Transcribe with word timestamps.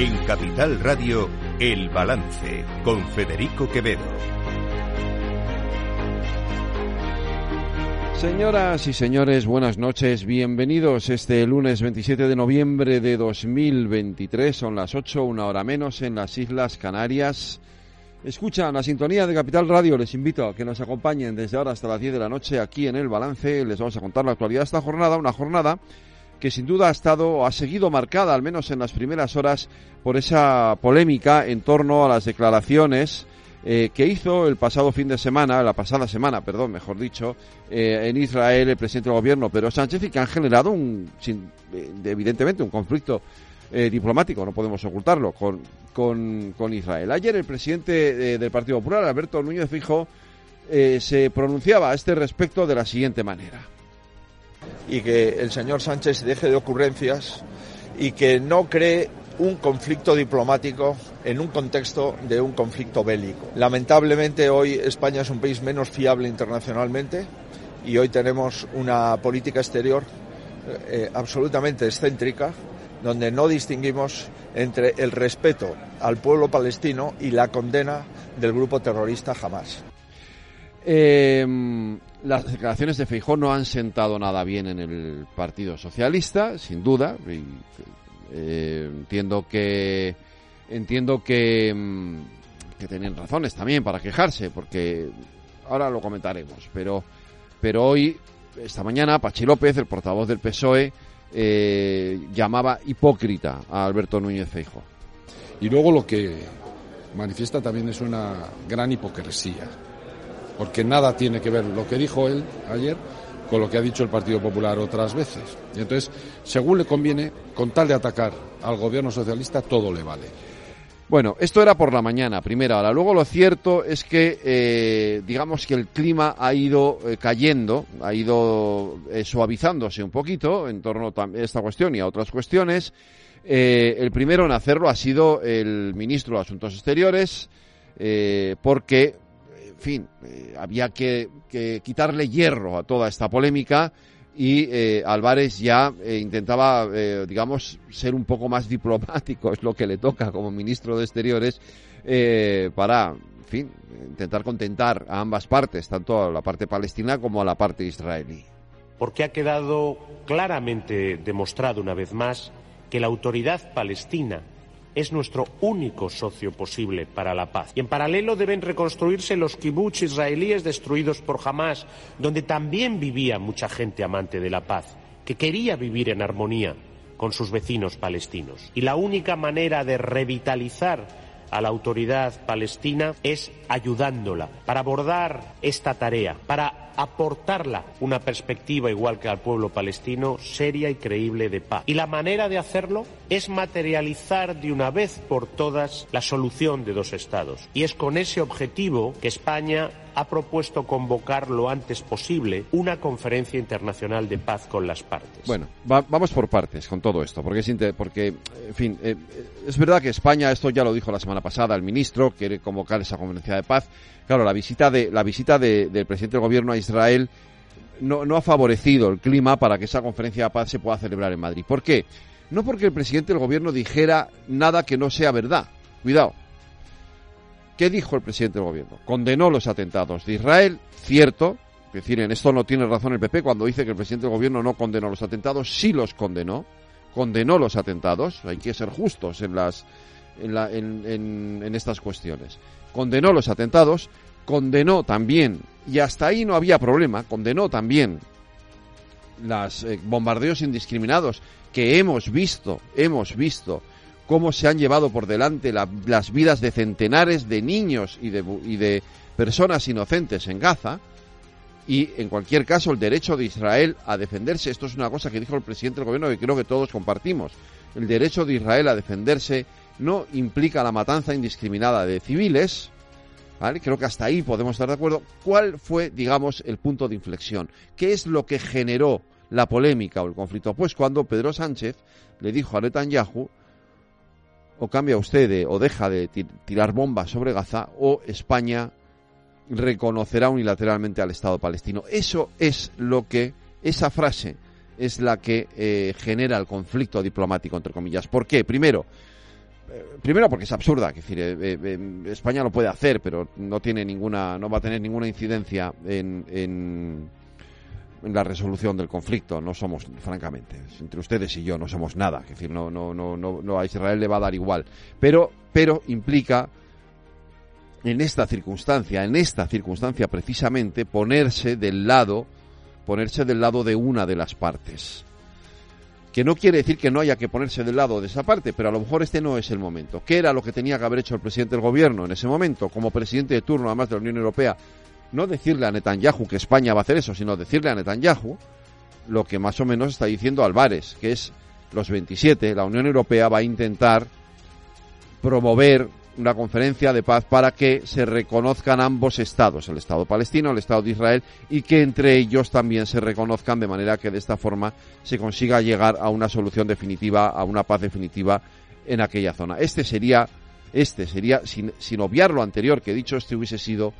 En 0.00 0.16
Capital 0.24 0.80
Radio, 0.80 1.28
El 1.58 1.90
Balance, 1.90 2.64
con 2.84 3.06
Federico 3.08 3.68
Quevedo. 3.68 4.00
Señoras 8.14 8.86
y 8.86 8.94
señores, 8.94 9.44
buenas 9.44 9.76
noches. 9.76 10.24
Bienvenidos 10.24 11.10
este 11.10 11.46
lunes 11.46 11.82
27 11.82 12.28
de 12.28 12.34
noviembre 12.34 13.00
de 13.00 13.18
2023. 13.18 14.56
Son 14.56 14.74
las 14.74 14.94
8, 14.94 15.22
una 15.22 15.44
hora 15.44 15.64
menos 15.64 16.00
en 16.00 16.14
las 16.14 16.38
Islas 16.38 16.78
Canarias. 16.78 17.60
Escuchan 18.24 18.72
la 18.72 18.82
sintonía 18.82 19.26
de 19.26 19.34
Capital 19.34 19.68
Radio. 19.68 19.98
Les 19.98 20.14
invito 20.14 20.46
a 20.46 20.54
que 20.54 20.64
nos 20.64 20.80
acompañen 20.80 21.36
desde 21.36 21.58
ahora 21.58 21.72
hasta 21.72 21.88
las 21.88 22.00
10 22.00 22.14
de 22.14 22.18
la 22.18 22.30
noche 22.30 22.58
aquí 22.58 22.86
en 22.86 22.96
El 22.96 23.10
Balance. 23.10 23.66
Les 23.66 23.78
vamos 23.78 23.98
a 23.98 24.00
contar 24.00 24.24
la 24.24 24.32
actualidad 24.32 24.60
de 24.60 24.64
esta 24.64 24.80
jornada. 24.80 25.18
Una 25.18 25.34
jornada 25.34 25.78
que 26.40 26.50
sin 26.50 26.66
duda 26.66 26.88
ha 26.88 26.90
estado, 26.90 27.46
ha 27.46 27.52
seguido 27.52 27.90
marcada, 27.90 28.34
al 28.34 28.42
menos 28.42 28.70
en 28.70 28.80
las 28.80 28.92
primeras 28.92 29.36
horas, 29.36 29.68
por 30.02 30.16
esa 30.16 30.76
polémica 30.80 31.46
en 31.46 31.60
torno 31.60 32.04
a 32.04 32.08
las 32.08 32.24
declaraciones 32.24 33.26
eh, 33.62 33.90
que 33.92 34.06
hizo 34.06 34.48
el 34.48 34.56
pasado 34.56 34.90
fin 34.90 35.08
de 35.08 35.18
semana, 35.18 35.62
la 35.62 35.74
pasada 35.74 36.08
semana, 36.08 36.40
perdón, 36.40 36.72
mejor 36.72 36.98
dicho, 36.98 37.36
eh, 37.70 38.08
en 38.08 38.16
Israel 38.16 38.70
el 38.70 38.76
presidente 38.78 39.10
del 39.10 39.18
gobierno 39.18 39.50
Pedro 39.50 39.70
Sánchez 39.70 40.02
y 40.04 40.10
que 40.10 40.18
han 40.18 40.26
generado 40.26 40.70
un, 40.70 41.10
eh, 41.26 41.90
evidentemente, 42.04 42.62
un 42.62 42.70
conflicto 42.70 43.20
diplomático, 43.70 44.44
no 44.44 44.50
podemos 44.50 44.84
ocultarlo, 44.84 45.30
con, 45.30 45.60
con, 45.92 46.74
Israel. 46.74 47.08
Ayer 47.12 47.36
el 47.36 47.44
presidente 47.44 48.36
del 48.36 48.50
Partido 48.50 48.78
Popular, 48.78 49.04
Alberto 49.04 49.40
Núñez 49.44 49.70
Fijo, 49.70 50.08
se 50.68 51.30
pronunciaba 51.32 51.92
a 51.92 51.94
este 51.94 52.16
respecto 52.16 52.66
de 52.66 52.74
la 52.74 52.84
siguiente 52.84 53.22
manera. 53.22 53.60
Y 54.88 55.00
que 55.02 55.40
el 55.40 55.50
señor 55.50 55.80
Sánchez 55.80 56.22
deje 56.22 56.48
de 56.48 56.56
ocurrencias 56.56 57.42
y 57.98 58.12
que 58.12 58.40
no 58.40 58.68
cree 58.68 59.08
un 59.38 59.56
conflicto 59.56 60.14
diplomático 60.14 60.96
en 61.24 61.40
un 61.40 61.48
contexto 61.48 62.16
de 62.28 62.40
un 62.40 62.52
conflicto 62.52 63.02
bélico. 63.02 63.48
Lamentablemente 63.54 64.50
hoy 64.50 64.74
España 64.74 65.22
es 65.22 65.30
un 65.30 65.38
país 65.38 65.62
menos 65.62 65.88
fiable 65.88 66.28
internacionalmente 66.28 67.26
y 67.84 67.96
hoy 67.96 68.08
tenemos 68.10 68.66
una 68.74 69.16
política 69.16 69.60
exterior 69.60 70.04
eh, 70.88 71.10
absolutamente 71.14 71.86
excéntrica 71.86 72.52
donde 73.02 73.30
no 73.30 73.48
distinguimos 73.48 74.28
entre 74.54 74.94
el 74.98 75.10
respeto 75.10 75.74
al 76.00 76.18
pueblo 76.18 76.48
palestino 76.48 77.14
y 77.18 77.30
la 77.30 77.48
condena 77.48 78.04
del 78.38 78.52
grupo 78.52 78.80
terrorista 78.80 79.34
Hamas. 79.40 79.82
Em, 80.84 81.98
las 82.24 82.50
declaraciones 82.50 82.96
de 82.96 83.06
Feijó 83.06 83.36
no 83.36 83.52
han 83.52 83.64
sentado 83.64 84.18
nada 84.18 84.44
bien 84.44 84.66
en 84.66 84.78
el 84.78 85.26
Partido 85.34 85.76
Socialista, 85.76 86.58
sin 86.58 86.82
duda. 86.82 87.16
Eh, 88.32 88.90
entiendo 88.90 89.46
que 89.48 90.14
entiendo 90.70 91.22
que, 91.22 91.74
mm, 91.74 92.78
que 92.78 92.88
tienen 92.88 93.16
razones 93.16 93.54
también 93.54 93.82
para 93.82 94.00
quejarse, 94.00 94.50
porque 94.50 95.10
ahora 95.68 95.90
lo 95.90 96.00
comentaremos, 96.00 96.70
pero, 96.72 97.02
pero 97.60 97.84
hoy, 97.84 98.16
esta 98.56 98.82
mañana, 98.82 99.18
Pachi 99.18 99.44
López, 99.44 99.76
el 99.76 99.86
portavoz 99.86 100.28
del 100.28 100.38
PSOE, 100.38 100.92
eh, 101.32 102.28
llamaba 102.32 102.78
hipócrita 102.86 103.60
a 103.70 103.84
Alberto 103.84 104.20
Núñez 104.20 104.48
Feijo. 104.48 104.82
Y 105.60 105.68
luego 105.68 105.92
lo 105.92 106.06
que 106.06 106.38
manifiesta 107.16 107.60
también 107.60 107.88
es 107.88 108.00
una 108.00 108.34
gran 108.68 108.90
hipocresía, 108.90 109.68
porque 110.60 110.84
nada 110.84 111.16
tiene 111.16 111.40
que 111.40 111.48
ver 111.48 111.64
lo 111.64 111.88
que 111.88 111.96
dijo 111.96 112.28
él 112.28 112.44
ayer 112.70 112.94
con 113.48 113.62
lo 113.62 113.70
que 113.70 113.78
ha 113.78 113.80
dicho 113.80 114.02
el 114.02 114.10
Partido 114.10 114.42
Popular 114.42 114.78
otras 114.78 115.14
veces. 115.14 115.42
Y 115.74 115.80
entonces, 115.80 116.10
según 116.44 116.76
le 116.76 116.84
conviene, 116.84 117.32
con 117.54 117.70
tal 117.70 117.88
de 117.88 117.94
atacar 117.94 118.30
al 118.62 118.76
gobierno 118.76 119.10
socialista, 119.10 119.62
todo 119.62 119.90
le 119.90 120.02
vale. 120.02 120.26
Bueno, 121.08 121.34
esto 121.40 121.62
era 121.62 121.74
por 121.74 121.94
la 121.94 122.02
mañana, 122.02 122.42
primera 122.42 122.78
hora. 122.78 122.92
Luego 122.92 123.14
lo 123.14 123.24
cierto 123.24 123.82
es 123.84 124.04
que, 124.04 124.38
eh, 124.44 125.22
digamos 125.26 125.66
que 125.66 125.72
el 125.72 125.86
clima 125.86 126.34
ha 126.38 126.52
ido 126.52 126.98
eh, 127.06 127.16
cayendo, 127.16 127.86
ha 128.02 128.12
ido 128.12 128.98
eh, 129.10 129.24
suavizándose 129.24 130.02
un 130.02 130.10
poquito 130.10 130.68
en 130.68 130.82
torno 130.82 131.14
a 131.16 131.28
esta 131.36 131.62
cuestión 131.62 131.94
y 131.94 132.00
a 132.00 132.06
otras 132.06 132.30
cuestiones. 132.30 132.92
el 133.42 134.10
primero 134.10 134.44
en 134.44 134.52
hacerlo 134.52 134.90
ha 134.90 134.94
sido 134.94 135.40
el 135.40 135.94
ministro 135.94 136.36
de 136.36 136.42
Asuntos 136.42 136.74
Exteriores, 136.74 137.48
porque 138.60 139.16
fin, 139.80 140.08
eh, 140.24 140.54
había 140.56 140.90
que, 140.90 141.28
quitarle 141.82 142.28
hierro 142.28 142.78
a 142.78 142.82
toda 142.84 143.08
esta 143.08 143.28
polémica 143.28 143.92
y 144.36 144.68
eh, 144.70 145.02
Álvarez 145.04 145.58
ya 145.58 145.92
eh, 146.02 146.18
intentaba, 146.18 146.88
digamos, 147.26 147.80
ser 147.90 148.14
un 148.14 148.24
poco 148.24 148.48
más 148.48 148.68
diplomático, 148.68 149.52
es 149.52 149.62
lo 149.62 149.74
que 149.74 149.86
le 149.86 149.98
toca 149.98 150.30
como 150.30 150.50
ministro 150.50 150.96
de 150.96 151.04
Exteriores, 151.04 151.60
para, 152.74 153.10
en 153.10 153.44
fin, 153.44 153.70
intentar 154.08 154.42
contentar 154.42 155.04
a 155.08 155.20
ambas 155.20 155.46
partes, 155.46 155.88
tanto 155.88 156.22
a 156.22 156.30
la 156.30 156.40
parte 156.40 156.66
palestina 156.66 157.18
como 157.18 157.42
a 157.42 157.44
la 157.44 157.56
parte 157.56 157.84
israelí. 157.84 158.44
Porque 158.98 159.24
ha 159.24 159.32
quedado 159.32 159.98
claramente 160.26 161.18
demostrado 161.18 161.80
una 161.80 161.94
vez 161.94 162.14
más 162.14 162.52
que 162.88 163.00
la 163.00 163.06
autoridad 163.06 163.74
palestina 163.74 164.42
es 164.94 165.12
nuestro 165.12 165.46
único 165.60 166.10
socio 166.10 166.52
posible 166.52 167.06
para 167.06 167.34
la 167.34 167.52
paz. 167.52 167.72
Y 167.74 167.80
en 167.80 167.88
paralelo 167.88 168.36
deben 168.36 168.62
reconstruirse 168.62 169.36
los 169.36 169.56
kibbutz 169.56 170.02
israelíes 170.02 170.64
destruidos 170.64 171.20
por 171.20 171.40
Hamas, 171.44 171.86
donde 172.18 172.42
también 172.42 173.00
vivía 173.00 173.38
mucha 173.38 173.68
gente 173.68 174.04
amante 174.04 174.40
de 174.40 174.50
la 174.50 174.62
paz, 174.62 174.96
que 175.24 175.36
quería 175.36 175.76
vivir 175.76 176.08
en 176.08 176.22
armonía 176.22 176.74
con 177.16 177.32
sus 177.32 177.50
vecinos 177.50 177.96
palestinos. 177.96 178.70
Y 178.74 178.80
la 178.80 178.96
única 178.96 179.36
manera 179.36 179.84
de 179.84 179.98
revitalizar 179.98 181.06
a 181.50 181.60
la 181.60 181.68
autoridad 181.68 182.44
palestina 182.46 183.14
es 183.22 183.50
ayudándola 183.68 184.48
para 184.66 184.80
abordar 184.80 185.54
esta 185.62 185.94
tarea, 185.94 186.36
para 186.46 186.90
aportarla 186.96 187.84
una 188.00 188.20
perspectiva 188.20 188.90
igual 188.90 189.18
que 189.18 189.28
al 189.28 189.38
pueblo 189.38 189.70
palestino 189.70 190.38
seria 190.38 190.90
y 190.90 190.96
creíble 190.96 191.48
de 191.48 191.60
paz. 191.60 191.82
Y 191.86 191.94
la 191.94 192.06
manera 192.06 192.48
de 192.48 192.58
hacerlo 192.58 193.06
es 193.28 193.48
materializar 193.48 194.60
de 194.60 194.72
una 194.72 194.90
vez 194.90 195.20
por 195.28 195.46
todas 195.46 196.06
la 196.12 196.20
solución 196.20 196.84
de 196.84 196.92
dos 196.92 197.12
estados. 197.12 197.68
Y 197.74 197.84
es 197.84 197.94
con 197.94 198.18
ese 198.18 198.40
objetivo 198.40 199.14
que 199.20 199.28
España 199.28 199.90
ha 200.14 200.28
propuesto 200.28 200.86
convocar 200.86 201.50
lo 201.50 201.68
antes 201.68 202.02
posible 202.02 202.64
una 202.72 202.98
conferencia 202.98 203.58
internacional 203.58 204.28
de 204.28 204.38
paz 204.38 204.66
con 204.66 204.86
las 204.86 205.02
partes. 205.02 205.46
Bueno, 205.46 205.66
vamos 205.84 206.32
por 206.32 206.48
partes 206.48 206.88
con 206.88 207.00
todo 207.00 207.22
esto, 207.22 207.42
porque, 207.42 207.60
es 207.60 207.94
porque 207.96 208.34
en 208.68 208.74
fin, 208.74 208.98
eh, 209.02 209.16
es 209.66 209.78
verdad 209.78 210.00
que 210.02 210.08
España, 210.10 210.50
esto 210.50 210.70
ya 210.70 210.84
lo 210.84 210.92
dijo 210.92 211.12
la 211.12 211.20
semana 211.20 211.40
pasada 211.40 211.74
el 211.74 211.82
ministro, 211.82 212.30
quiere 212.30 212.58
convocar 212.58 213.00
esa 213.00 213.16
conferencia 213.16 213.54
de 213.56 213.62
paz. 213.62 213.88
Claro, 214.26 214.44
la 214.44 214.52
visita 214.52 214.90
de 214.90 215.10
la 215.10 215.22
visita 215.22 215.58
del 215.58 216.06
presidente 216.06 216.36
del 216.36 216.42
gobierno 216.42 216.72
a 216.72 216.76
Israel 216.76 217.28
no 218.00 218.36
ha 218.36 218.40
favorecido 218.40 219.10
el 219.10 219.18
clima 219.18 219.56
para 219.56 219.76
que 219.76 219.84
esa 219.84 220.00
conferencia 220.00 220.44
de 220.44 220.50
paz 220.50 220.70
se 220.70 220.78
pueda 220.78 220.96
celebrar 220.98 221.32
en 221.32 221.40
Madrid. 221.40 221.64
¿Por 221.66 221.82
qué? 221.82 222.06
No 222.50 222.64
porque 222.64 222.86
el 222.86 222.92
presidente 222.92 223.32
del 223.32 223.40
gobierno 223.40 223.72
dijera 223.72 224.28
nada 224.48 224.84
que 224.84 224.96
no 224.96 225.10
sea 225.10 225.30
verdad. 225.30 225.68
Cuidado. 226.02 226.34
¿Qué 227.80 227.88
dijo 227.88 228.14
el 228.14 228.20
presidente 228.20 228.58
del 228.58 228.68
gobierno? 228.68 228.98
Condenó 229.06 229.48
los 229.48 229.66
atentados 229.66 230.26
de 230.26 230.34
Israel, 230.34 230.78
cierto. 231.02 231.56
Es 231.86 231.94
decir, 231.94 232.20
en 232.20 232.30
esto 232.30 232.52
no 232.52 232.64
tiene 232.64 232.84
razón 232.84 233.14
el 233.14 233.20
PP 233.20 233.42
cuando 233.42 233.64
dice 233.64 233.86
que 233.86 233.92
el 233.92 233.96
presidente 233.96 234.26
del 234.26 234.36
gobierno 234.36 234.62
no 234.62 234.74
condenó 234.74 235.08
los 235.08 235.22
atentados, 235.22 235.80
sí 235.80 235.94
los 235.94 236.12
condenó. 236.12 236.66
Condenó 237.14 237.56
los 237.56 237.76
atentados. 237.76 238.44
Hay 238.44 238.58
que 238.58 238.74
ser 238.74 238.90
justos 238.90 239.40
en 239.40 239.54
las 239.54 239.86
en, 240.42 241.74
estas 241.74 242.02
cuestiones. 242.02 242.58
Condenó 242.92 243.32
los 243.32 243.48
atentados, 243.48 244.10
condenó 244.44 245.02
también, 245.02 245.62
y 245.90 246.00
hasta 246.00 246.26
ahí 246.26 246.44
no 246.44 246.56
había 246.56 246.78
problema, 246.78 247.22
condenó 247.22 247.70
también 247.70 248.20
los 249.42 249.84
eh, 249.84 249.98
bombardeos 250.04 250.60
indiscriminados 250.60 251.40
que 251.72 251.98
hemos 251.98 252.30
visto, 252.30 252.78
hemos 252.94 253.34
visto 253.36 253.80
cómo 254.30 254.52
se 254.52 254.68
han 254.68 254.78
llevado 254.78 255.10
por 255.10 255.26
delante 255.26 255.72
las 255.72 256.30
vidas 256.30 256.60
de 256.60 256.70
centenares 256.70 257.48
de 257.48 257.62
niños 257.62 258.16
y 258.22 258.30
de, 258.30 259.02
personas 259.34 259.88
inocentes 259.88 260.46
en 260.46 260.60
Gaza, 260.60 261.00
y 261.88 262.10
en 262.16 262.28
cualquier 262.28 262.64
caso 262.64 262.92
el 262.92 263.00
derecho 263.00 263.36
de 263.36 263.46
Israel 263.46 263.96
a 264.06 264.16
defenderse, 264.16 264.70
esto 264.70 264.86
es 264.86 264.94
una 264.94 265.10
cosa 265.10 265.32
que 265.32 265.40
dijo 265.40 265.56
el 265.56 265.62
presidente 265.62 265.98
del 265.98 266.04
gobierno 266.04 266.28
que 266.28 266.38
creo 266.38 266.54
que 266.54 266.62
todos 266.62 266.92
compartimos, 266.92 267.50
el 267.96 268.06
derecho 268.06 268.44
de 268.44 268.54
Israel 268.54 268.86
a 268.86 268.94
defenderse 268.94 269.66
no 269.98 270.26
implica 270.32 270.84
la 270.84 270.92
matanza 270.92 271.34
indiscriminada 271.34 272.06
de 272.06 272.20
civiles, 272.20 272.90
Creo 273.82 273.98
que 273.98 274.06
hasta 274.06 274.24
ahí 274.26 274.40
podemos 274.40 274.72
estar 274.72 274.88
de 274.88 274.94
acuerdo. 274.94 275.22
¿Cuál 275.44 275.78
fue, 275.78 276.08
digamos, 276.08 276.62
el 276.64 276.78
punto 276.78 277.08
de 277.08 277.16
inflexión? 277.16 277.68
¿Qué 277.94 278.14
es 278.14 278.26
lo 278.26 278.46
que 278.46 278.58
generó 278.58 279.20
la 279.50 279.66
polémica 279.66 280.22
o 280.22 280.28
el 280.28 280.34
conflicto? 280.34 280.72
Pues 280.72 280.94
cuando 280.94 281.24
Pedro 281.24 281.52
Sánchez 281.52 281.96
le 282.40 282.52
dijo 282.52 282.78
a 282.78 282.80
Netanyahu, 282.80 283.50
o 284.80 284.88
cambia 284.88 285.16
usted 285.16 285.66
o 285.68 285.78
deja 285.78 286.10
de 286.10 286.28
tirar 286.64 286.92
bombas 286.92 287.30
sobre 287.30 287.52
Gaza, 287.52 287.88
o 287.98 288.20
España 288.26 288.90
reconocerá 289.68 290.48
unilateralmente 290.48 291.22
al 291.22 291.30
Estado 291.30 291.58
palestino. 291.58 292.02
Eso 292.10 292.50
es 292.58 292.90
lo 292.96 293.28
que, 293.28 293.54
esa 293.82 294.10
frase 294.10 294.56
es 294.98 295.20
la 295.20 295.36
que 295.36 295.68
eh, 295.76 296.14
genera 296.18 296.58
el 296.58 296.66
conflicto 296.66 297.22
diplomático, 297.22 297.76
entre 297.76 297.92
comillas. 297.92 298.26
¿Por 298.26 298.46
qué? 298.46 298.64
Primero, 298.64 299.06
primero 300.22 300.48
porque 300.48 300.64
es 300.64 300.72
absurda, 300.72 301.10
es 301.10 301.16
decir, 301.16 301.38
España 302.26 302.62
lo 302.62 302.70
puede 302.70 302.88
hacer, 302.88 303.20
pero 303.20 303.48
no 303.56 303.80
tiene 303.80 304.04
ninguna, 304.04 304.58
no 304.58 304.68
va 304.68 304.78
a 304.78 304.80
tener 304.80 305.00
ninguna 305.00 305.26
incidencia 305.26 305.92
en, 306.06 306.44
en, 306.48 307.28
en, 308.22 308.32
la 308.32 308.44
resolución 308.44 308.96
del 308.96 309.08
conflicto. 309.08 309.60
No 309.60 309.74
somos, 309.74 310.06
francamente, 310.20 310.76
entre 311.00 311.20
ustedes 311.20 311.56
y 311.56 311.64
yo 311.64 311.78
no 311.78 311.88
somos 311.88 312.16
nada, 312.16 312.40
es 312.42 312.50
decir, 312.50 312.70
no, 312.70 312.90
no, 312.90 313.14
no, 313.14 313.36
no, 313.36 313.78
a 313.78 313.84
Israel 313.84 314.18
le 314.20 314.28
va 314.28 314.36
a 314.36 314.40
dar 314.40 314.54
igual, 314.54 314.84
pero, 315.18 315.50
pero 315.72 316.02
implica 316.08 316.68
en 318.04 318.20
esta 318.20 318.46
circunstancia, 318.46 319.24
en 319.24 319.36
esta 319.36 319.66
circunstancia 319.66 320.28
precisamente, 320.28 321.04
ponerse 321.04 321.76
del 321.76 322.06
lado, 322.06 322.46
ponerse 323.06 323.44
del 323.44 323.60
lado 323.60 323.84
de 323.84 323.94
una 323.94 324.26
de 324.26 324.36
las 324.36 324.54
partes. 324.54 325.24
Que 326.32 326.44
no 326.44 326.54
quiere 326.54 326.78
decir 326.78 326.96
que 326.96 327.10
no 327.10 327.20
haya 327.20 327.36
que 327.36 327.48
ponerse 327.48 327.82
del 327.82 327.96
lado 327.96 328.20
de 328.20 328.28
esa 328.28 328.44
parte, 328.44 328.72
pero 328.72 328.88
a 328.88 328.92
lo 328.92 329.00
mejor 329.00 329.22
este 329.22 329.40
no 329.40 329.58
es 329.58 329.70
el 329.72 329.80
momento. 329.80 330.22
¿Qué 330.24 330.38
era 330.38 330.52
lo 330.52 330.62
que 330.62 330.72
tenía 330.72 330.96
que 330.96 331.04
haber 331.04 331.18
hecho 331.18 331.34
el 331.34 331.40
presidente 331.40 331.74
del 331.74 331.82
gobierno 331.82 332.24
en 332.24 332.32
ese 332.32 332.46
momento, 332.46 332.88
como 332.88 333.10
presidente 333.10 333.54
de 333.54 333.62
turno, 333.62 333.88
además 333.88 334.08
de 334.08 334.14
la 334.14 334.20
Unión 334.20 334.36
Europea? 334.36 334.76
No 335.32 335.46
decirle 335.46 335.86
a 335.86 335.92
Netanyahu 335.92 336.46
que 336.46 336.56
España 336.56 336.94
va 336.94 337.00
a 337.00 337.02
hacer 337.02 337.16
eso, 337.16 337.34
sino 337.34 337.56
decirle 337.56 337.90
a 337.90 337.94
Netanyahu 337.94 338.56
lo 339.28 339.44
que 339.44 339.58
más 339.58 339.78
o 339.80 339.84
menos 339.84 340.08
está 340.10 340.26
diciendo 340.26 340.64
Álvarez, 340.64 341.16
que 341.20 341.32
es 341.32 341.52
los 341.92 342.10
27, 342.10 342.74
la 342.74 342.84
Unión 342.84 343.06
Europea 343.06 343.48
va 343.48 343.58
a 343.58 343.62
intentar 343.62 344.26
promover 345.40 346.08
una 346.36 346.54
conferencia 346.54 347.12
de 347.12 347.22
paz 347.22 347.44
para 347.44 347.72
que 347.72 348.02
se 348.04 348.24
reconozcan 348.24 349.00
ambos 349.00 349.38
estados, 349.38 349.88
el 349.88 349.98
Estado 349.98 350.24
palestino, 350.24 350.70
el 350.70 350.78
Estado 350.78 351.02
de 351.02 351.10
Israel, 351.10 351.42
y 351.68 351.82
que 351.82 352.02
entre 352.02 352.36
ellos 352.36 352.70
también 352.70 353.06
se 353.06 353.20
reconozcan 353.20 353.80
de 353.80 353.88
manera 353.88 354.16
que 354.16 354.30
de 354.30 354.38
esta 354.38 354.56
forma 354.56 354.92
se 355.22 355.38
consiga 355.38 355.80
llegar 355.80 356.16
a 356.20 356.28
una 356.28 356.48
solución 356.48 356.86
definitiva, 356.86 357.48
a 357.48 357.64
una 357.64 357.82
paz 357.82 358.00
definitiva 358.00 358.62
en 359.06 359.20
aquella 359.20 359.52
zona. 359.52 359.78
Este 359.78 360.04
sería, 360.04 360.48
este 360.92 361.26
sería, 361.26 361.62
sin, 361.66 361.92
sin 361.98 362.20
obviar 362.20 362.52
lo 362.52 362.62
anterior 362.62 363.02
que 363.02 363.10
he 363.10 363.14
dicho, 363.14 363.36
este 363.36 363.56
hubiese 363.56 363.78
sido 363.78 364.14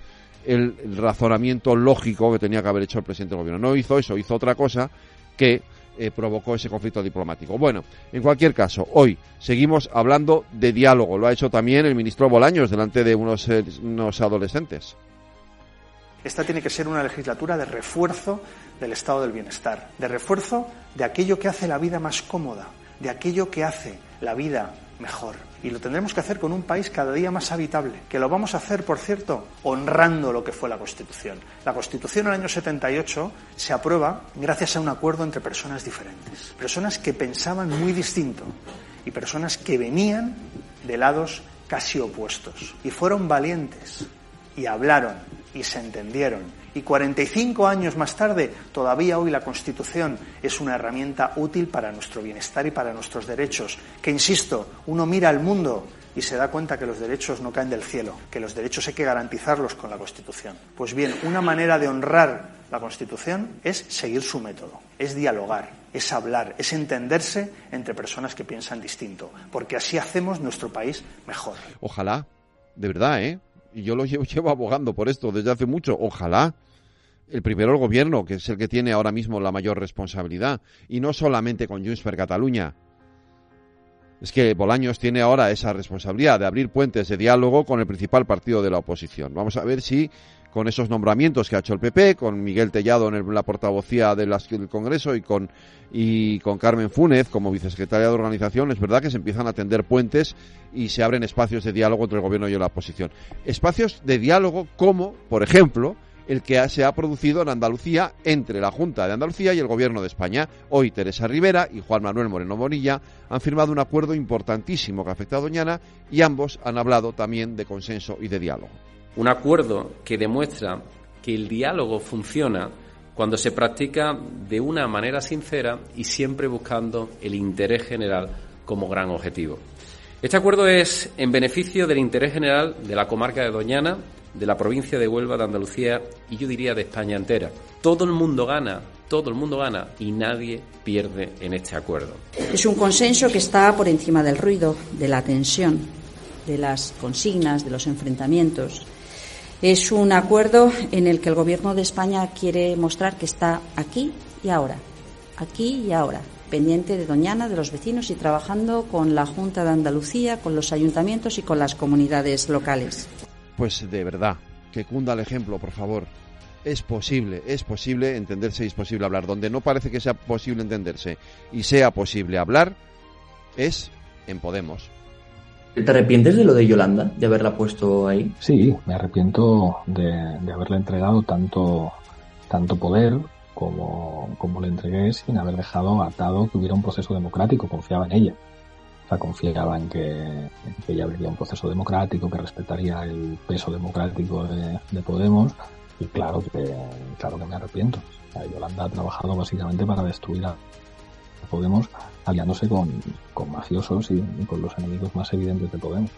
el 0.47 0.97
razonamiento 0.97 1.77
lógico 1.77 2.33
que 2.33 2.39
tenía 2.39 2.63
que 2.63 2.69
haber 2.69 2.83
hecho 2.85 2.99
el 2.99 3.05
presidente 3.05 3.35
del 3.35 3.45
gobierno. 3.45 3.69
No 3.69 3.77
hizo 3.77 3.99
eso, 3.99 4.17
hizo 4.17 4.35
otra 4.35 4.55
cosa 4.55 4.91
que 5.37 5.63
eh, 5.99 6.11
provocó 6.11 6.55
ese 6.55 6.71
conflicto 6.71 7.03
diplomático. 7.03 7.59
Bueno, 7.59 7.85
en 8.13 8.23
cualquier 8.23 8.55
caso, 8.55 8.89
hoy 8.93 9.19
seguimos 9.39 9.91
hablando 9.93 10.47
de 10.53 10.73
diálogo. 10.73 11.19
Lo 11.19 11.27
ha 11.27 11.33
hecho 11.33 11.51
también 11.51 11.85
el 11.85 11.95
ministro 11.95 12.29
Bolaños 12.29 12.71
delante 12.71 13.05
de 13.05 13.15
unos, 13.15 13.49
eh, 13.49 13.65
unos 13.83 14.21
adolescentes. 14.21 14.97
Esta 16.23 16.45
tiene 16.45 16.63
que 16.63 16.71
ser 16.71 16.87
una 16.87 17.03
legislatura 17.03 17.57
de 17.57 17.65
refuerzo 17.65 18.41
del 18.79 18.93
estado 18.93 19.23
del 19.23 19.33
bienestar, 19.33 19.91
de 19.99 20.09
refuerzo 20.09 20.69
de 20.95 21.05
aquello 21.05 21.39
que 21.39 21.49
hace 21.49 21.67
la 21.67 21.79
vida 21.79 21.99
más 21.99 22.23
cómoda, 22.23 22.69
de 22.99 23.11
aquello 23.11 23.51
que 23.51 23.65
hace 23.65 23.99
la 24.21 24.35
vida 24.35 24.75
mejor. 25.01 25.37
Y 25.63 25.71
lo 25.71 25.81
tendremos 25.81 26.15
que 26.15 26.21
hacer 26.21 26.39
con 26.39 26.53
un 26.53 26.63
país 26.63 26.91
cada 26.91 27.13
día 27.13 27.31
más 27.31 27.53
habitable, 27.53 28.01
que 28.09 28.19
lo 28.19 28.29
vamos 28.29 28.55
a 28.55 28.59
hacer, 28.59 28.85
por 28.85 28.99
cierto, 28.99 29.47
honrando 29.63 30.33
lo 30.33 30.45
que 30.45 30.53
fue 30.53 30.69
la 30.69 30.79
Constitución. 30.79 31.39
La 31.65 31.75
Constitución 31.75 32.27
en 32.27 32.35
el 32.35 32.41
año 32.41 32.49
78 32.49 33.33
se 33.57 33.73
aprueba 33.73 34.23
gracias 34.35 34.77
a 34.77 34.81
un 34.81 34.89
acuerdo 34.89 35.25
entre 35.25 35.41
personas 35.41 35.85
diferentes, 35.85 36.55
personas 36.59 36.99
que 36.99 37.15
pensaban 37.15 37.69
muy 37.69 37.93
distinto 37.93 38.45
y 39.05 39.11
personas 39.11 39.59
que 39.59 39.79
venían 39.79 40.35
de 40.87 40.97
lados 40.97 41.43
casi 41.67 42.01
opuestos. 42.01 42.75
Y 42.85 42.91
fueron 42.91 43.29
valientes 43.29 44.07
y 44.57 44.67
hablaron 44.67 45.15
y 45.55 45.63
se 45.63 45.81
entendieron 45.81 46.61
y 46.75 46.83
45 46.83 47.67
años 47.67 47.97
más 47.97 48.15
tarde, 48.17 48.53
todavía 48.73 49.19
hoy 49.19 49.31
la 49.31 49.41
Constitución 49.41 50.19
es 50.43 50.61
una 50.61 50.77
herramienta 50.77 51.33
útil 51.37 51.69
para 51.69 51.93
nuestro 51.93 52.23
bienestar 52.23 52.67
y 52.67 52.71
para 52.71 52.93
nuestros 52.93 53.27
derechos. 53.27 53.79
Que, 54.01 54.11
insisto, 54.11 54.69
uno 54.87 55.07
mira 55.07 55.29
al 55.29 55.41
mundo 55.41 55.87
y 56.15 56.23
se 56.23 56.37
da 56.37 56.49
cuenta 56.49 56.79
que 56.79 56.87
los 56.87 57.01
derechos 57.01 57.41
no 57.41 57.53
caen 57.53 57.71
del 57.71 57.83
cielo, 57.83 58.15
que 58.31 58.41
los 58.41 58.55
derechos 58.55 58.87
hay 58.89 58.95
que 58.95 59.05
garantizarlos 59.05 59.75
con 59.75 59.91
la 59.91 59.99
Constitución. 59.99 60.57
Pues 60.77 60.95
bien, 60.95 61.15
una 61.25 61.41
manera 61.41 61.79
de 61.79 61.89
honrar 61.89 62.61
la 62.71 62.81
Constitución 62.81 63.61
es 63.65 63.79
seguir 63.89 64.23
su 64.23 64.39
método, 64.39 64.81
es 64.99 65.15
dialogar, 65.15 65.71
es 65.93 66.13
hablar, 66.13 66.55
es 66.57 66.73
entenderse 66.73 67.53
entre 67.73 67.95
personas 67.95 68.35
que 68.35 68.45
piensan 68.45 68.81
distinto, 68.81 69.31
porque 69.51 69.77
así 69.77 69.99
hacemos 69.99 70.41
nuestro 70.41 70.73
país 70.73 71.03
mejor. 71.27 71.57
Ojalá, 71.81 72.27
de 72.77 72.89
verdad, 72.89 73.23
¿eh? 73.23 73.39
Y 73.75 73.83
yo 73.83 73.97
lo 73.97 74.05
llevo, 74.07 74.51
abogando 74.51 74.95
por 74.95 75.09
esto 75.09 75.33
desde 75.33 75.51
hace 75.51 75.67
mucho, 75.67 75.97
ojalá 75.99 76.55
el 77.29 77.43
primero 77.43 77.73
el 77.73 77.79
gobierno, 77.79 78.25
que 78.25 78.35
es 78.35 78.49
el 78.49 78.59
que 78.59 78.69
tiene 78.69 78.93
ahora 78.93 79.13
mismo 79.13 79.41
la 79.41 79.53
mayor 79.53 79.79
responsabilidad, 79.79 80.61
y 80.89 81.01
no 81.01 81.13
solamente 81.13 81.69
con 81.69 81.85
Junts 81.85 82.03
per 82.03 82.17
Cataluña. 82.17 82.75
Es 84.21 84.33
que 84.33 84.53
Bolaños 84.53 84.99
tiene 84.99 85.23
ahora 85.23 85.51
esa 85.51 85.73
responsabilidad 85.73 86.39
de 86.39 86.47
abrir 86.47 86.69
puentes 86.69 87.09
de 87.09 87.17
diálogo 87.17 87.65
con 87.65 87.81
el 87.81 87.87
principal 87.87 88.27
partido 88.27 88.63
de 88.63 88.71
la 88.71 88.79
oposición. 88.79 89.33
Vamos 89.33 89.57
a 89.57 89.65
ver 89.65 89.81
si 89.81 90.11
con 90.51 90.69
esos 90.69 90.91
nombramientos 90.91 91.49
que 91.49 91.57
ha 91.57 91.61
hecho 91.61 91.75
el 91.75 91.81
PP, 91.81 92.17
con 92.17 92.43
Miguel 92.43 92.71
Tellado 92.71 93.09
en 93.09 93.35
la 93.35 93.43
portavocía 93.45 94.15
del 94.15 94.35
Congreso 94.69 95.15
y 95.15 95.23
con, 95.23 95.49
y 95.93 96.39
con 96.41 96.59
Carmen 96.59 96.91
Fúnez 96.91 97.29
como 97.29 97.51
vicesecretaria 97.51 98.09
de 98.09 98.15
organización, 98.15 98.71
es 98.73 98.81
verdad 98.81 99.01
que 99.01 99.11
se 99.11 99.17
empiezan 99.17 99.47
a 99.47 99.53
tender 99.53 99.85
puentes 99.85 100.35
y 100.75 100.89
se 100.89 101.03
abren 101.03 101.23
espacios 101.23 101.65
de 101.65 101.73
diálogo 101.73 102.05
entre 102.05 102.19
el 102.19 102.23
gobierno 102.23 102.49
y 102.49 102.59
la 102.59 102.67
oposición. 102.67 103.11
Espacios 103.45 104.03
de 104.05 104.19
diálogo 104.19 104.67
como, 104.77 105.15
por 105.29 105.43
ejemplo, 105.43 105.97
el 106.31 106.43
que 106.43 106.69
se 106.69 106.85
ha 106.85 106.93
producido 106.93 107.43
en 107.43 107.49
Andalucía 107.49 108.13
entre 108.23 108.61
la 108.61 108.71
Junta 108.71 109.09
de 109.09 109.15
Andalucía 109.15 109.53
y 109.53 109.59
el 109.59 109.67
Gobierno 109.67 110.01
de 110.01 110.07
España. 110.07 110.49
Hoy 110.69 110.93
Teresa 110.93 111.27
Rivera 111.27 111.69
y 111.73 111.81
Juan 111.81 112.05
Manuel 112.05 112.29
Moreno 112.29 112.57
Morilla 112.57 113.03
han 113.29 113.41
firmado 113.41 113.73
un 113.73 113.81
acuerdo 113.81 114.15
importantísimo 114.15 115.05
que 115.05 115.11
afecta 115.11 115.39
a 115.39 115.41
Doñana 115.41 115.81
y 116.09 116.23
ambos 116.23 116.61
han 116.63 116.79
hablado 116.79 117.13
también 117.13 117.57
de 117.57 117.65
consenso 117.65 118.17
y 118.21 118.29
de 118.29 118.39
diálogo. 118.39 118.71
Un 119.17 119.27
acuerdo 119.27 119.91
que 120.05 120.17
demuestra 120.17 120.81
que 121.21 121.35
el 121.35 121.49
diálogo 121.49 121.99
funciona 121.99 122.71
cuando 123.13 123.37
se 123.37 123.51
practica 123.51 124.17
de 124.49 124.61
una 124.61 124.87
manera 124.87 125.21
sincera 125.21 125.81
y 125.97 126.05
siempre 126.05 126.47
buscando 126.47 127.11
el 127.21 127.35
interés 127.35 127.83
general 127.83 128.31
como 128.65 128.89
gran 128.89 129.11
objetivo. 129.11 129.59
Este 130.23 130.37
acuerdo 130.37 130.69
es 130.69 131.13
en 131.17 131.33
beneficio 131.33 131.89
del 131.89 131.99
interés 131.99 132.35
general 132.35 132.77
de 132.87 132.95
la 132.95 133.09
comarca 133.09 133.43
de 133.43 133.51
Doñana, 133.51 133.97
de 134.35 134.47
la 134.47 134.57
provincia 134.57 134.99
de 134.99 135.09
Huelva, 135.09 135.37
de 135.37 135.45
Andalucía 135.45 136.03
y 136.31 136.37
yo 136.37 136.47
diría 136.47 136.75
de 136.75 136.83
España 136.83 137.17
entera. 137.17 137.51
Todo 137.81 138.05
el 138.05 138.13
mundo 138.13 138.47
gana, 138.47 138.81
todo 139.09 139.31
el 139.31 139.37
mundo 139.37 139.59
gana 139.59 139.89
y 139.99 140.13
nadie 140.13 140.61
pierde 140.85 141.31
en 141.41 141.55
este 141.55 141.77
acuerdo. 141.77 142.15
Es 142.53 142.65
un 142.67 142.75
consenso 142.75 143.29
que 143.29 143.39
está 143.39 143.77
por 143.77 143.89
encima 143.89 144.23
del 144.23 144.39
ruido, 144.39 144.77
de 144.93 145.09
la 145.09 145.23
tensión, 145.23 145.81
de 146.47 146.59
las 146.59 146.95
consignas, 147.01 147.65
de 147.65 147.71
los 147.71 147.87
enfrentamientos 147.87 148.87
es 149.63 149.93
un 149.93 150.11
acuerdo 150.13 150.73
en 150.91 151.07
el 151.07 151.21
que 151.21 151.29
el 151.29 151.35
Gobierno 151.35 151.75
de 151.75 151.83
España 151.83 152.27
quiere 152.29 152.77
mostrar 152.77 153.19
que 153.19 153.27
está 153.27 153.61
aquí 153.77 154.11
y 154.43 154.49
ahora, 154.49 154.77
aquí 155.37 155.85
y 155.87 155.93
ahora, 155.93 156.23
pendiente 156.49 156.97
de 156.97 157.05
Doñana, 157.05 157.47
de 157.47 157.57
los 157.57 157.71
vecinos 157.71 158.09
y 158.09 158.15
trabajando 158.15 158.87
con 158.91 159.15
la 159.15 159.27
Junta 159.27 159.63
de 159.63 159.71
Andalucía, 159.71 160.41
con 160.41 160.57
los 160.57 160.73
ayuntamientos 160.73 161.37
y 161.37 161.43
con 161.43 161.59
las 161.59 161.75
comunidades 161.75 162.49
locales. 162.49 163.07
Pues 163.61 163.91
de 163.91 164.05
verdad, 164.05 164.37
que 164.73 164.87
cunda 164.87 165.13
el 165.13 165.21
ejemplo, 165.21 165.59
por 165.59 165.71
favor. 165.71 166.05
Es 166.65 166.81
posible, 166.81 167.43
es 167.47 167.63
posible 167.63 168.17
entenderse 168.17 168.65
y 168.65 168.69
es 168.69 168.73
posible 168.73 169.05
hablar. 169.05 169.27
Donde 169.27 169.51
no 169.51 169.61
parece 169.61 169.91
que 169.91 170.01
sea 170.01 170.15
posible 170.15 170.63
entenderse 170.63 171.19
y 171.53 171.63
sea 171.63 171.91
posible 171.91 172.39
hablar, 172.39 172.73
es 173.59 173.91
en 174.27 174.39
Podemos. 174.39 174.89
¿Te 175.75 175.91
arrepientes 175.91 176.37
de 176.37 176.45
lo 176.47 176.55
de 176.55 176.67
Yolanda, 176.67 177.13
de 177.15 177.27
haberla 177.27 177.55
puesto 177.55 178.09
ahí? 178.09 178.35
Sí, 178.39 178.75
me 178.87 178.95
arrepiento 178.95 179.81
de, 179.85 180.11
haberle 180.51 180.79
entregado 180.79 181.23
tanto, 181.23 181.93
tanto 182.49 182.77
poder 182.77 183.19
como, 183.53 184.37
como 184.39 184.63
le 184.63 184.69
entregué 184.69 185.13
sin 185.13 185.37
haber 185.37 185.57
dejado 185.57 186.03
atado 186.03 186.49
que 186.51 186.57
hubiera 186.57 186.73
un 186.73 186.83
proceso 186.83 187.13
democrático. 187.13 187.69
Confiaba 187.69 188.07
en 188.07 188.13
ella. 188.13 188.35
O 189.11 189.13
sea, 189.13 189.19
confiaba 189.19 189.77
en 189.77 189.89
que, 189.89 190.49
ella 190.87 191.03
abriría 191.03 191.29
un 191.29 191.35
proceso 191.35 191.69
democrático, 191.69 192.31
que 192.31 192.39
respetaría 192.39 193.03
el 193.03 193.37
peso 193.45 193.73
democrático 193.73 194.45
de, 194.45 195.03
Podemos. 195.03 195.53
Y 195.99 196.05
claro 196.07 196.41
que, 196.41 196.77
claro 197.19 197.37
que 197.37 197.45
me 197.45 197.57
arrepiento. 197.57 197.99
Yolanda 198.53 198.85
ha 198.85 198.89
trabajado 198.89 199.35
básicamente 199.35 199.85
para 199.85 200.05
destruir 200.05 200.47
a 200.47 200.55
Podemos 201.51 201.89
aliándose 202.25 202.69
con, 202.69 203.03
con 203.35 203.51
mafiosos 203.51 204.13
y, 204.13 204.23
con 204.47 204.63
los 204.63 204.79
enemigos 204.79 205.13
más 205.17 205.33
evidentes 205.33 205.73
de 205.73 205.79
Podemos. 205.79 206.11